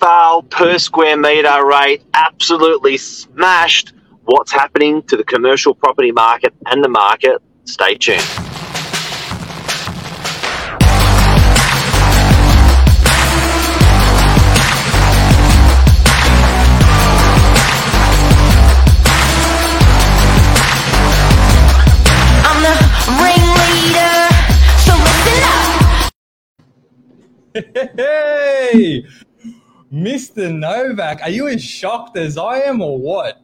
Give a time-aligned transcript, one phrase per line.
[0.00, 3.92] Brookvale per square metre rate absolutely smashed.
[4.24, 7.42] What's happening to the commercial property market and the market?
[7.64, 8.22] Stay tuned.
[22.46, 22.74] I'm the
[23.20, 24.28] ringleader,
[24.78, 25.66] so listen up.
[28.72, 29.04] Hey,
[29.92, 30.56] Mr.
[30.56, 33.42] Novak, are you as shocked as I am, or what?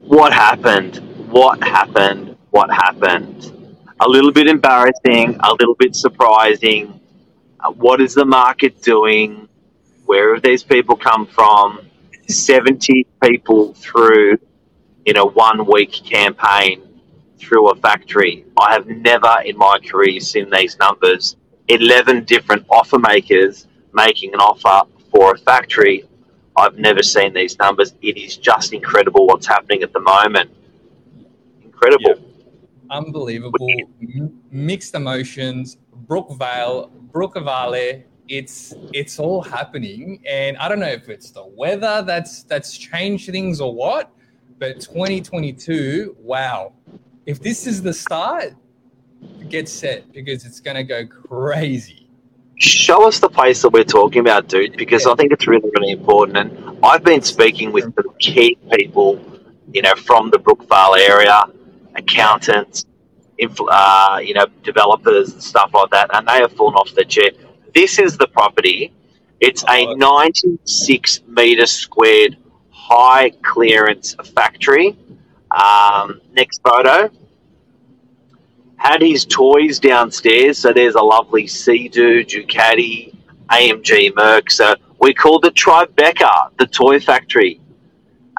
[0.00, 0.96] What happened?
[1.30, 2.36] What happened?
[2.50, 3.52] What happened?
[4.00, 6.98] A little bit embarrassing, a little bit surprising.
[7.60, 9.48] Uh, what is the market doing?
[10.06, 11.88] Where have these people come from?
[12.26, 14.38] 70 people through
[15.04, 16.82] in a one week campaign
[17.38, 18.44] through a factory.
[18.58, 21.36] I have never in my career seen these numbers.
[21.68, 26.04] 11 different offer makers making an offer for a factory.
[26.56, 27.94] I've never seen these numbers.
[28.02, 30.50] It is just incredible what's happening at the moment.
[31.62, 32.16] Incredible.
[32.90, 33.66] Unbelievable.
[34.00, 35.78] M- mixed emotions.
[36.06, 38.04] Brookvale, Brookvale.
[38.28, 43.30] It's it's all happening, and I don't know if it's the weather that's that's changed
[43.30, 44.10] things or what.
[44.58, 46.72] But 2022, wow!
[47.24, 48.54] If this is the start,
[49.48, 52.05] get set because it's gonna go crazy.
[52.58, 55.90] Show us the place that we're talking about, dude, because I think it's really, really
[55.90, 56.38] important.
[56.38, 59.20] And I've been speaking with the key people,
[59.72, 61.42] you know, from the Brookvale area,
[61.96, 62.86] accountants,
[63.38, 67.04] infl- uh, you know, developers and stuff like that, and they have fallen off their
[67.04, 67.30] chair.
[67.74, 68.92] This is the property.
[69.40, 72.38] It's a 96 meter squared
[72.70, 74.96] high clearance factory.
[75.50, 77.10] Um, next photo
[78.76, 80.58] had his toys downstairs.
[80.58, 83.14] So there's a lovely Sea-Doo, Ducati,
[83.50, 84.50] AMG Merc.
[84.50, 87.60] So we called it Tribeca, the toy factory.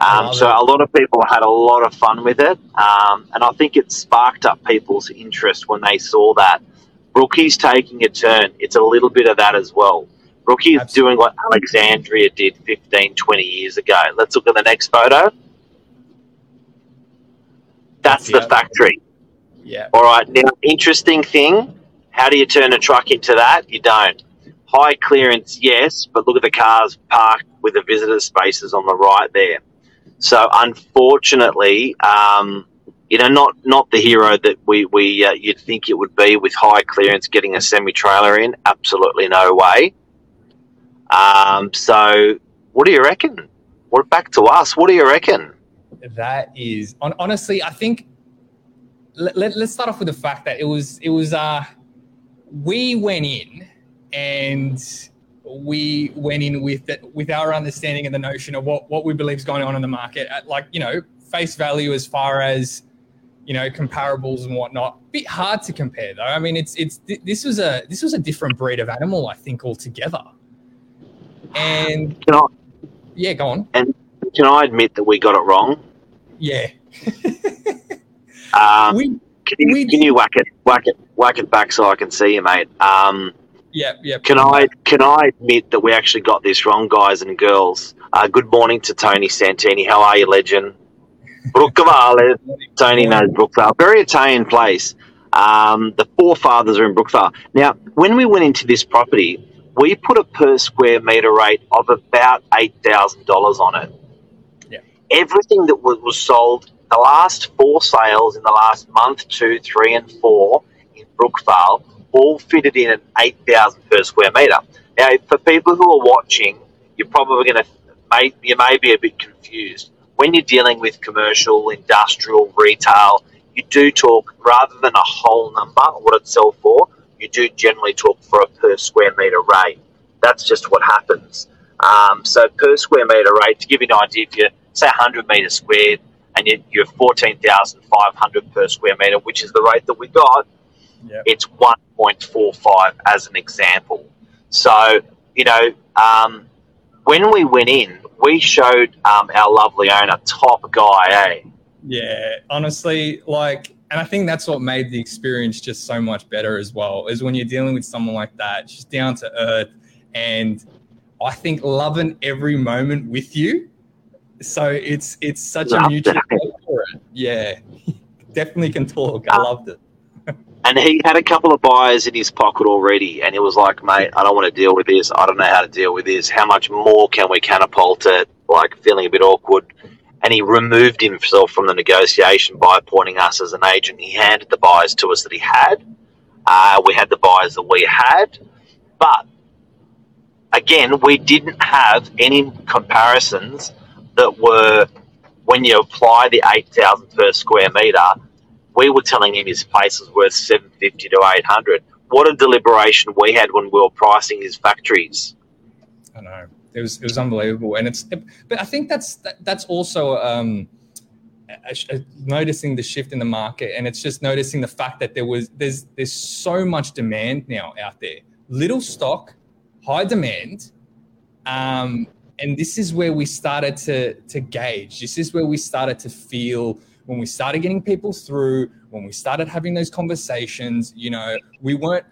[0.06, 0.56] Um, so it.
[0.56, 3.78] a lot of people had a lot of fun with it, um, and I think
[3.78, 6.60] it sparked up people's interest when they saw that.
[7.16, 8.54] Brookie's taking a turn.
[8.60, 10.08] It's a little bit of that as well.
[10.46, 11.16] Brookie is Absolutely.
[11.16, 14.00] doing what Alexandria did 15, 20 years ago.
[14.16, 15.32] Let's look at the next photo.
[18.04, 19.02] That's the factory.
[19.68, 20.26] Yeah, All right.
[20.30, 21.78] Now, interesting thing.
[22.12, 23.70] How do you turn a truck into that?
[23.70, 24.24] You don't.
[24.66, 28.96] High clearance, yes, but look at the cars parked with the visitor spaces on the
[28.96, 29.60] right there.
[30.20, 32.66] So, unfortunately, um,
[33.10, 36.38] you know, not not the hero that we we uh, you'd think it would be
[36.38, 38.56] with high clearance getting a semi trailer in.
[38.66, 39.94] Absolutely no way.
[41.10, 42.40] Um, so,
[42.72, 43.50] what do you reckon?
[43.90, 44.78] What back to us?
[44.78, 45.54] What do you reckon?
[46.16, 47.62] that is on, honestly.
[47.62, 48.08] I think
[49.18, 51.64] let, let, let's start off with the fact that it was it was uh
[52.52, 53.68] we went in
[54.14, 55.10] and
[55.44, 59.38] we went in with with our understanding and the notion of what what we believe
[59.38, 61.02] is going on in the market at like you know
[61.32, 62.84] face value as far as
[63.46, 65.00] you know comparables and whatnot.
[65.12, 66.22] Bit hard to compare though.
[66.24, 69.28] I mean it's it's th- this was a this was a different breed of animal
[69.28, 70.24] i think altogether.
[71.56, 72.42] And Can I
[73.16, 73.68] yeah go on.
[73.74, 73.96] And
[74.36, 75.84] can I admit that we got it wrong?
[76.40, 76.68] yeah
[78.58, 79.08] Um, we
[79.46, 82.12] Can you, We can you whack it, whack it, whack it back so I can
[82.12, 82.70] see you, mate?
[82.82, 83.34] Um,
[83.74, 87.38] yeah yeah can I can I admit that we actually got this wrong, guys and
[87.38, 87.96] girls?
[88.14, 89.86] Uh, good morning to Tony Santini.
[89.86, 90.76] How are you, legend?
[91.52, 92.38] Brookvale.
[92.78, 93.78] Tony knows Brookvale.
[93.78, 94.96] Very Italian place.
[95.34, 97.34] Um, the forefathers are in Brookvale.
[97.54, 99.44] Now, when we went into this property,
[99.76, 103.92] we put a per square meter rate of about eight thousand dollars on it.
[104.70, 104.80] Yeah.
[105.12, 109.96] Everything that was, was sold, the last four sales in the last month, two, three,
[109.96, 110.64] and four
[110.96, 114.58] in Brookvale, all fitted in at eight thousand per square meter.
[114.98, 116.58] Now, for people who are watching,
[116.96, 121.70] you're probably going to, you may be a bit confused when you're dealing with commercial,
[121.70, 123.24] industrial, retail,
[123.56, 126.90] you do talk rather than a whole number, what it sell for,
[127.20, 129.80] you do generally talk for a per square meter rate.
[130.22, 131.48] That's just what happens.
[131.80, 135.28] Um, so per square meter rate, to give you an idea, if you say 100
[135.28, 136.00] meters squared
[136.38, 140.48] and yet you're 14,500 per square meter, which is the rate that we got,
[141.08, 141.24] Yep.
[141.26, 144.08] it's 1.45 as an example.
[144.50, 145.00] So,
[145.36, 146.48] you know, um,
[147.06, 151.42] when we went in, we showed um, our lovely owner, top guy, eh?
[151.86, 156.58] Yeah, honestly, like, and I think that's what made the experience just so much better
[156.58, 157.08] as well.
[157.08, 159.70] Is when you're dealing with someone like that, she's down to earth,
[160.14, 160.66] and
[161.24, 163.70] I think loving every moment with you.
[164.42, 166.54] So it's it's such a Loved mutual it.
[166.66, 167.02] for it.
[167.14, 167.60] Yeah,
[168.34, 169.26] definitely can talk.
[169.30, 169.80] I loved it.
[170.66, 173.84] And he had a couple of buyers in his pocket already, and he was like,
[173.84, 175.12] "Mate, I don't want to deal with this.
[175.16, 176.30] I don't know how to deal with this.
[176.30, 179.72] How much more can we catapult it?" Like feeling a bit awkward,
[180.24, 184.02] and he removed himself from the negotiation by appointing us as an agent.
[184.02, 185.86] He handed the buyers to us that he had.
[186.46, 188.38] Uh, we had the buyers that we had,
[189.00, 189.26] but
[190.52, 193.72] again, we didn't have any comparisons
[194.18, 194.88] that were
[195.46, 198.10] when you apply the eight thousand per square meter.
[198.76, 201.84] We were telling him his place was worth seven fifty to eight hundred.
[202.10, 205.36] What a deliberation we had when we were pricing his factories.
[206.16, 209.66] I know it was it was unbelievable, and it's but I think that's that, that's
[209.66, 210.68] also um,
[212.20, 215.50] noticing the shift in the market, and it's just noticing the fact that there was
[215.58, 219.34] there's there's so much demand now out there, little stock,
[219.86, 220.72] high demand,
[221.46, 222.08] um,
[222.40, 225.00] and this is where we started to to gauge.
[225.00, 229.12] This is where we started to feel when we started getting people through, when we
[229.12, 230.94] started having those conversations.
[230.96, 232.06] You know, we weren't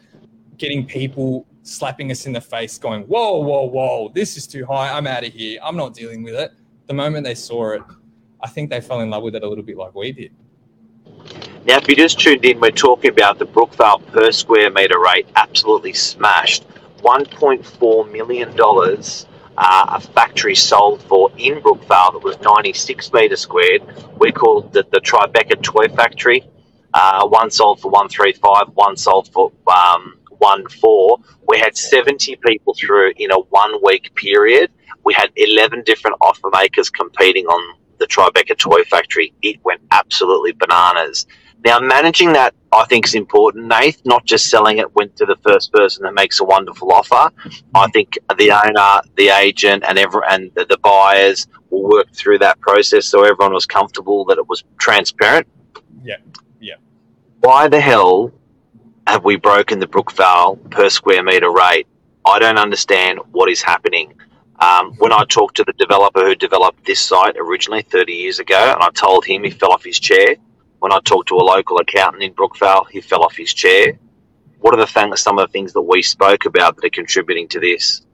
[0.57, 4.12] getting people slapping us in the face, going, "Whoa, whoa, whoa!
[4.13, 4.89] This is too high.
[4.95, 5.60] I'm out of here.
[5.63, 6.51] I'm not dealing with it."
[6.88, 7.81] The moment they saw it,
[8.42, 10.31] I think they fell in love with it a little bit like we did.
[11.66, 15.27] Now, if you just tuned in, we're talking about the Brookvale per square meter rate
[15.36, 16.63] absolutely smashed.
[17.01, 18.50] $1.4 million
[19.57, 23.81] uh, a factory sold for in Brookvale that was 96 metres squared.
[24.19, 26.44] We called it the Tribeca Toy Factory.
[26.94, 31.24] Uh, one sold for 135, one sold for um, 1.4.
[31.48, 34.72] We had 70 people through in a one week period.
[35.04, 39.34] We had 11 different offer makers competing on the Tribeca Toy Factory.
[39.42, 41.28] It went absolutely bananas.
[41.63, 45.38] Now, managing that, I think, is important, Nath, not just selling it went to the
[45.38, 47.31] first person that makes a wonderful offer.
[47.74, 52.40] I think the owner, the agent, and every, and the, the buyers will work through
[52.40, 55.48] that process so everyone was comfortable that it was transparent.
[56.04, 56.18] Yeah,
[56.60, 56.75] yeah.
[57.40, 58.31] Why the hell
[59.08, 61.88] have we broken the Brookvale per square metre rate?
[62.25, 64.13] I don't understand what is happening.
[64.60, 68.72] Um, when I talked to the developer who developed this site originally 30 years ago,
[68.74, 70.36] and I told him he fell off his chair,
[70.80, 73.94] when I talked to a local accountant in Brookvale, he fell off his chair.
[74.60, 77.48] What are the things, some of the things that we spoke about that are contributing
[77.50, 78.06] to this?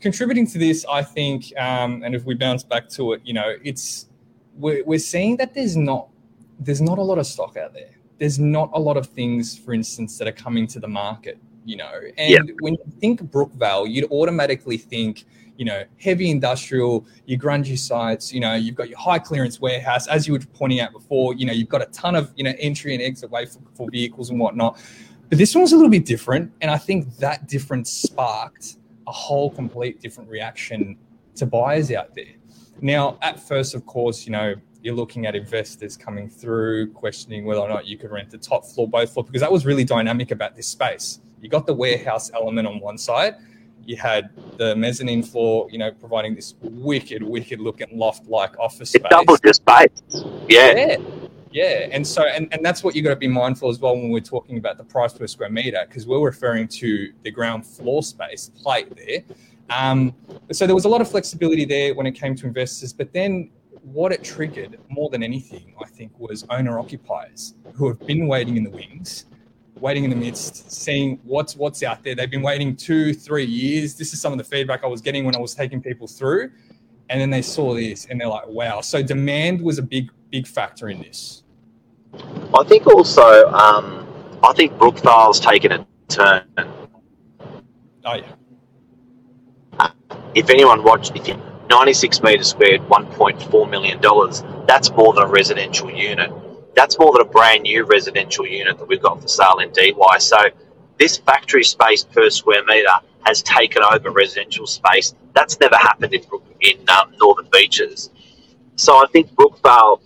[0.00, 3.54] Contributing to this, I think, um, and if we bounce back to it, you know,
[3.64, 4.08] it's
[4.56, 6.08] we're, we're seeing that there's not
[6.60, 7.90] there's not a lot of stock out there.
[8.18, 11.38] There's not a lot of things, for instance, that are coming to the market.
[11.68, 12.54] You know, and yeah.
[12.60, 15.26] when you think Brookvale, you'd automatically think
[15.58, 20.06] you know, heavy industrial, your grungy sites, you know, you've got your high clearance warehouse,
[20.06, 22.52] as you were pointing out before, you know, you've got a ton of, you know,
[22.60, 24.80] entry and exit way for, for vehicles and whatnot.
[25.28, 26.52] But this one was a little bit different.
[26.60, 28.76] And I think that difference sparked
[29.08, 30.96] a whole complete different reaction
[31.34, 32.34] to buyers out there.
[32.80, 37.60] Now, at first, of course, you know, you're looking at investors coming through, questioning whether
[37.60, 40.30] or not you could rent the top floor, both floor, because that was really dynamic
[40.30, 41.18] about this space.
[41.40, 43.36] You got the warehouse element on one side,
[43.84, 49.02] you had the mezzanine floor, you know, providing this wicked, wicked looking loft-like office space.
[49.02, 49.88] It doubled your space.
[50.48, 50.74] Yeah.
[50.76, 50.96] yeah.
[51.50, 54.10] Yeah, and so and, and that's what you got to be mindful as well when
[54.10, 58.02] we're talking about the price per square meter because we're referring to the ground floor
[58.02, 59.22] space plate there.
[59.70, 60.14] Um,
[60.52, 63.50] so there was a lot of flexibility there when it came to investors, but then
[63.82, 68.56] what it triggered more than anything, I think, was owner occupiers who have been waiting
[68.56, 69.24] in the wings
[69.80, 72.14] waiting in the midst, seeing what's what's out there.
[72.14, 73.94] They've been waiting two, three years.
[73.94, 76.50] This is some of the feedback I was getting when I was taking people through,
[77.10, 80.46] and then they saw this and they're like, "Wow!" So demand was a big, big
[80.46, 81.44] factor in this.
[82.54, 84.06] I think also, um,
[84.42, 86.44] I think Brookvale's taken a turn.
[88.04, 88.24] Oh yeah.
[90.34, 95.26] if anyone watched, if you 96 metres squared, 1.4 million dollars, that's more than a
[95.26, 96.32] residential unit
[96.78, 100.18] that's more than a brand new residential unit that we've got for sale in DY.
[100.18, 100.38] So
[100.96, 105.12] this factory space per square metre has taken over residential space.
[105.34, 106.22] That's never happened in,
[106.60, 108.10] in um, Northern Beaches.
[108.76, 110.00] So I think Brookvale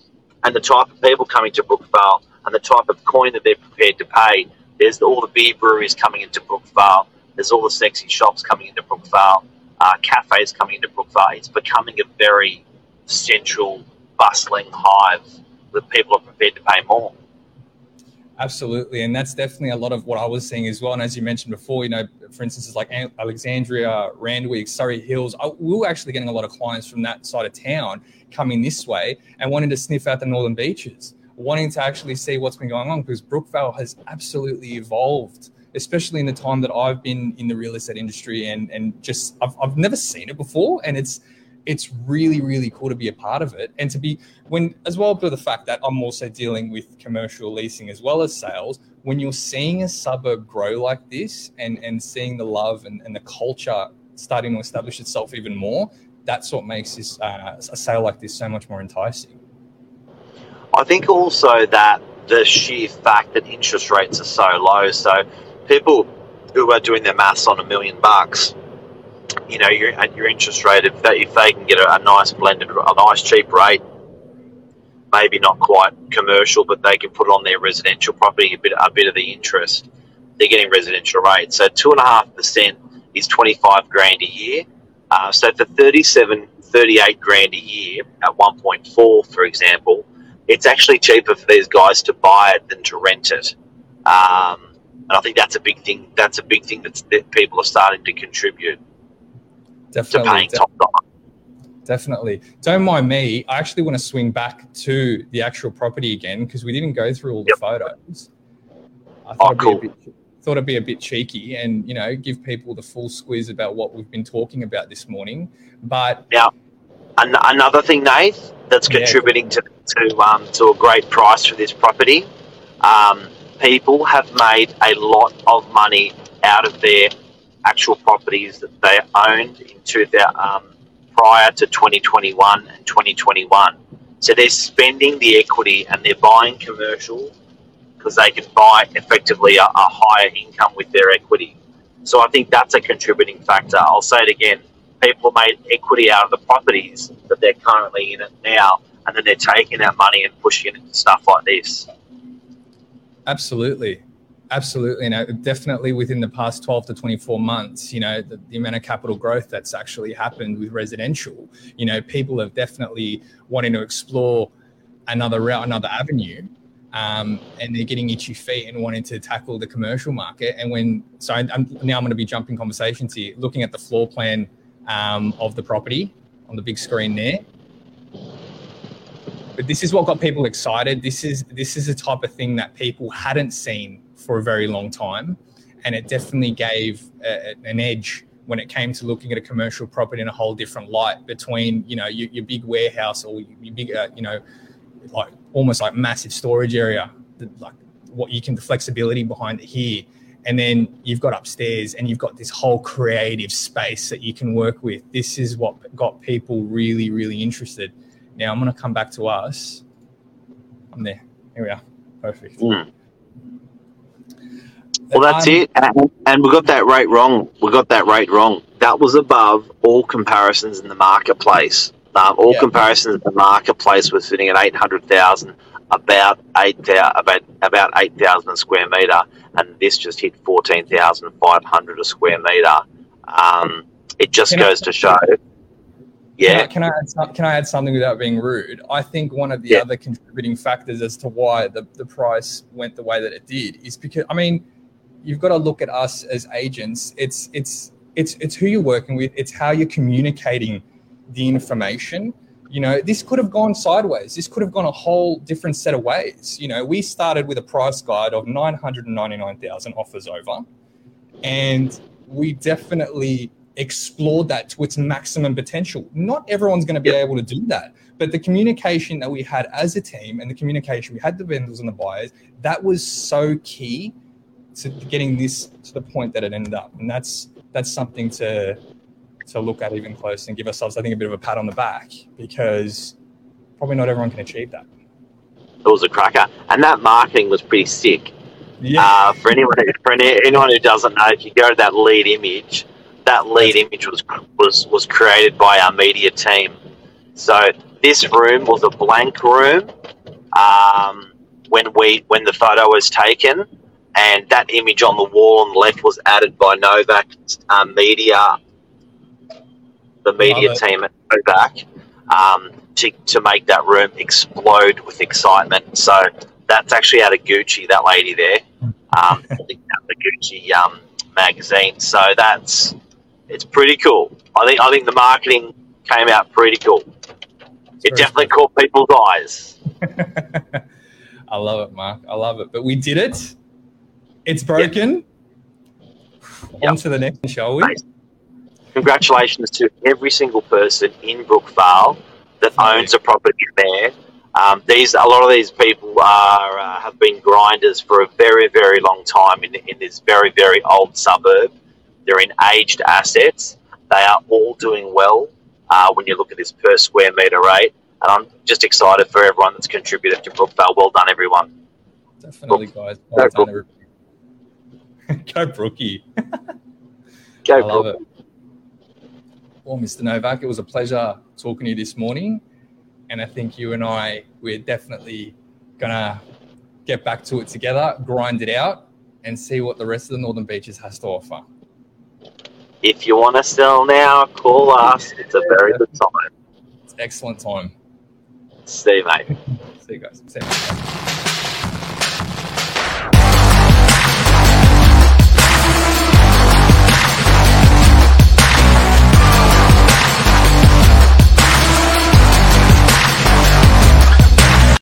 [0.45, 3.55] and the type of people coming to Brookvale and the type of coin that they're
[3.55, 4.47] prepared to pay,
[4.81, 8.83] there's all the beer breweries coming into Brookvale, there's all the sexy shops coming into
[8.83, 9.45] Brookvale,
[9.79, 11.37] uh, cafes coming into Brookvale.
[11.37, 12.65] It's becoming a very
[13.05, 13.85] central,
[14.19, 15.21] bustling hive
[15.73, 17.15] that people are prepared to pay more.
[18.39, 20.95] Absolutely, and that's definitely a lot of what I was seeing as well.
[20.95, 25.37] And as you mentioned before, you know, for instance, it's like Alexandria, Randwick, Surry Hills.
[25.39, 28.03] I, we were actually getting a lot of clients from that side of town
[28.33, 32.39] coming this way and wanting to sniff out the northern beaches, wanting to actually see
[32.39, 37.03] what's been going on because Brookvale has absolutely evolved, especially in the time that I've
[37.03, 40.81] been in the real estate industry and and just I've, I've never seen it before,
[40.85, 41.21] and it's
[41.67, 43.73] it's really really cool to be a part of it.
[43.79, 47.53] And to be when as well for the fact that i'm also dealing with commercial
[47.53, 52.03] leasing as well as sales when you're seeing a suburb grow like this and and
[52.03, 55.91] seeing the love and, and the culture starting to establish itself even more
[56.25, 59.39] that's what makes this uh, a sale like this so much more enticing.
[60.75, 65.13] I think also that the sheer fact that interest rates are so low, so
[65.67, 66.07] people
[66.55, 68.55] who are doing their maths on a million bucks,
[69.49, 72.33] you know, your your interest rate, if they, if they can get a, a nice
[72.33, 73.83] blended, a nice cheap rate,
[75.13, 78.91] maybe not quite commercial, but they can put on their residential property a bit a
[78.91, 79.89] bit of the interest.
[80.39, 82.79] They're getting residential rates, so two and a half percent
[83.15, 84.65] is twenty five grand a year.
[85.11, 90.07] Uh, so for 37, 38 grand a year at 1.4, for example,
[90.49, 93.55] it's actually cheaper for these guys to buy it than to rent it.
[94.07, 96.13] Um, and I think that's a big thing.
[96.17, 98.81] That's a big thing that's, that people are starting to contribute
[99.93, 100.93] to definitely paying de- top dollar.
[101.85, 102.41] Definitely.
[102.61, 103.45] Don't mind me.
[103.49, 107.13] I actually want to swing back to the actual property again because we didn't go
[107.13, 107.59] through all the Yep.
[107.59, 108.31] photos.
[109.27, 109.71] I Oh, thought, cool.
[109.71, 112.75] it'd be a bit, thought it'd be a bit cheeky and you know give people
[112.75, 115.49] the full squeeze about what we've been talking about this morning.
[115.83, 116.25] But
[117.19, 118.99] An- another thing, Nath, that's Yeah.
[119.01, 122.25] contributing to to um, to a great price for this property.
[122.81, 123.27] Um,
[123.61, 126.13] people have made a lot of money
[126.45, 127.09] out of their
[127.65, 130.75] actual properties that they owned in two thou- um,
[131.17, 133.77] prior to 2021 and 2021.
[134.21, 137.35] So they're spending the equity and they're buying commercial
[137.97, 141.57] because they can buy effectively a, a higher income with their equity.
[142.05, 143.79] So I think that's a contributing factor.
[143.79, 144.61] I'll say it again
[145.03, 149.25] people made equity out of the properties that they're currently in it now, and then
[149.25, 151.89] they're taking that money and pushing it into stuff like this.
[153.27, 154.03] Absolutely.
[154.53, 155.07] Absolutely.
[155.07, 158.77] And uh, definitely within the past 12 to 24 months, you know, the, the amount
[158.77, 163.81] of capital growth that's actually happened with residential, you know, people have definitely wanting to
[163.81, 164.51] explore
[165.09, 166.47] another route, another avenue.
[166.93, 170.57] Um, and they're getting itchy feet and wanting to tackle the commercial market.
[170.59, 171.49] And when, so I'm-
[171.83, 174.47] now I'm going to be jumping conversations here, looking at the floor plan
[174.87, 176.15] um, of the property
[176.51, 177.39] on the big screen there.
[179.57, 181.01] But this is what got people excited.
[181.01, 184.67] This is this is the type of thing that people hadn't seen for a very
[184.67, 185.37] long time,
[185.85, 189.87] and it definitely gave a, an edge when it came to looking at a commercial
[189.87, 193.75] property in a whole different light between you know your, your big warehouse or your
[193.75, 194.41] big uh, you know
[195.11, 197.11] like almost like massive storage area,
[197.59, 197.75] like
[198.11, 200.03] what you can the flexibility behind it here.
[200.45, 204.55] And then you've got upstairs and you've got this whole creative space that you can
[204.55, 205.03] work with.
[205.13, 207.93] This is what got people really, really interested.
[208.37, 209.85] Now I'm going to come back to us.
[210.93, 211.23] I'm there.
[211.55, 211.81] Here we are.
[212.21, 212.59] Perfect.
[212.59, 212.93] Mm.
[215.13, 215.71] Well, that's Um, it.
[215.77, 217.49] And, and we got that rate wrong.
[217.61, 218.63] We got that rate wrong.
[218.81, 221.93] That was above all comparisons in the marketplace.
[222.15, 222.61] Um, all Yeah.
[222.61, 225.55] comparisons in the marketplace were sitting at eight hundred thousand,
[225.91, 229.21] about eight about about eight thousand square meter,
[229.57, 232.77] and this just hit fourteen thousand five hundred a square meter.
[233.29, 233.85] Um,
[234.19, 235.15] it just Can I- goes to show.
[235.27, 235.37] Can I,
[236.39, 238.81] Yeah, can I add some, can I add something without being rude?
[238.91, 239.79] I think one of the Yeah.
[239.83, 243.79] other contributing factors as to why the, the price went the way that it did
[243.87, 244.65] is because I mean,
[245.25, 247.15] you've got to look at us as agents.
[247.17, 249.33] It's it's it's it's who you're working with.
[249.37, 250.83] It's how you're communicating
[251.31, 252.35] the information.
[252.69, 254.35] You know, this could have gone sideways.
[254.35, 256.59] This could have gone a whole different set of ways.
[256.61, 259.95] You know, we started with a price guide of nine hundred and ninety nine thousand
[259.95, 260.61] offers over,
[261.43, 266.09] and we definitely explored that to its maximum potential.
[266.15, 267.25] Not everyone's going to be Yep.
[267.25, 270.55] able to do that, but the communication that we had as a team and the
[270.55, 274.15] communication we had the vendors and the buyers, that was so key
[274.77, 276.93] to getting this to the point that it ended up.
[276.99, 278.77] And that's that's something to
[279.49, 281.59] to look at even closer and give ourselves, I think, a bit of a pat
[281.59, 283.17] on the back because
[283.79, 284.87] probably not everyone can achieve that.
[285.81, 288.33] it was a cracker, and that marketing was pretty sick.
[288.81, 289.01] Yeah.
[289.05, 291.95] Uh, for anyone who, for any, anyone who doesn't know, if you go to that
[291.95, 292.87] lead image,
[293.27, 294.25] that lead image was
[294.59, 296.75] was was created by our media team.
[297.35, 297.61] So
[298.03, 299.91] this room was a blank room
[300.59, 301.33] um,
[301.69, 303.65] when we when the photo was taken,
[304.15, 307.29] and that image on the wall on the left was added by Novak
[307.69, 308.59] um, Media,
[310.25, 311.85] the media team at Novak,
[312.35, 315.97] um, to to make that room explode with excitement.
[315.97, 316.13] So
[316.69, 318.61] that's actually out of Gucci, that lady there
[319.17, 319.77] um, the
[320.17, 321.01] Gucci um,
[321.37, 321.99] magazine.
[322.01, 322.95] So that's
[323.49, 324.37] it's pretty cool.
[324.57, 327.03] I think I think the marketing came out pretty cool.
[328.05, 328.69] It definitely cool.
[328.69, 329.79] caught people's eyes.
[331.49, 332.21] I love it, Mark.
[332.29, 332.73] I love it.
[332.73, 333.55] But we did it.
[334.45, 335.25] It's broken.
[336.81, 336.91] Yep.
[336.91, 337.85] On to the next, shall we?
[338.95, 342.21] Congratulations to every single person in Brookvale
[342.61, 344.11] that owns a property there.
[344.55, 348.69] Um, these a lot of these people are uh, have been grinders for a very
[348.69, 351.73] very long time in, in this very very old suburb.
[352.27, 353.79] They're in aged assets.
[354.11, 355.49] They are all doing well
[355.89, 357.95] uh, when you look at this per square meter rate.
[358.23, 360.95] And I'm just excited for everyone that's contributed to Brookvale.
[360.97, 361.87] Well done, everyone.
[362.41, 363.19] Definitely, guys.
[363.31, 364.02] Well done, everybody.
[365.55, 366.25] Go Brookie.
[367.65, 368.17] Go, I love Brook.
[368.21, 368.45] it.
[369.85, 370.23] Well, Mr.
[370.23, 372.61] Novak, it was a pleasure talking to you this morning.
[373.31, 375.55] And I think you and I, we're definitely
[375.99, 376.41] going to
[377.05, 379.09] get back to it together, grind it out,
[379.45, 381.63] and see what the rest of the Northern Beaches has to offer.
[383.03, 385.33] If you want to sell now, call us.
[385.33, 386.53] It's a very good time.
[387.03, 387.93] It's excellent time.
[388.85, 389.57] See you, mate.
[390.07, 390.43] See you guys.
[390.47, 391.22] See you.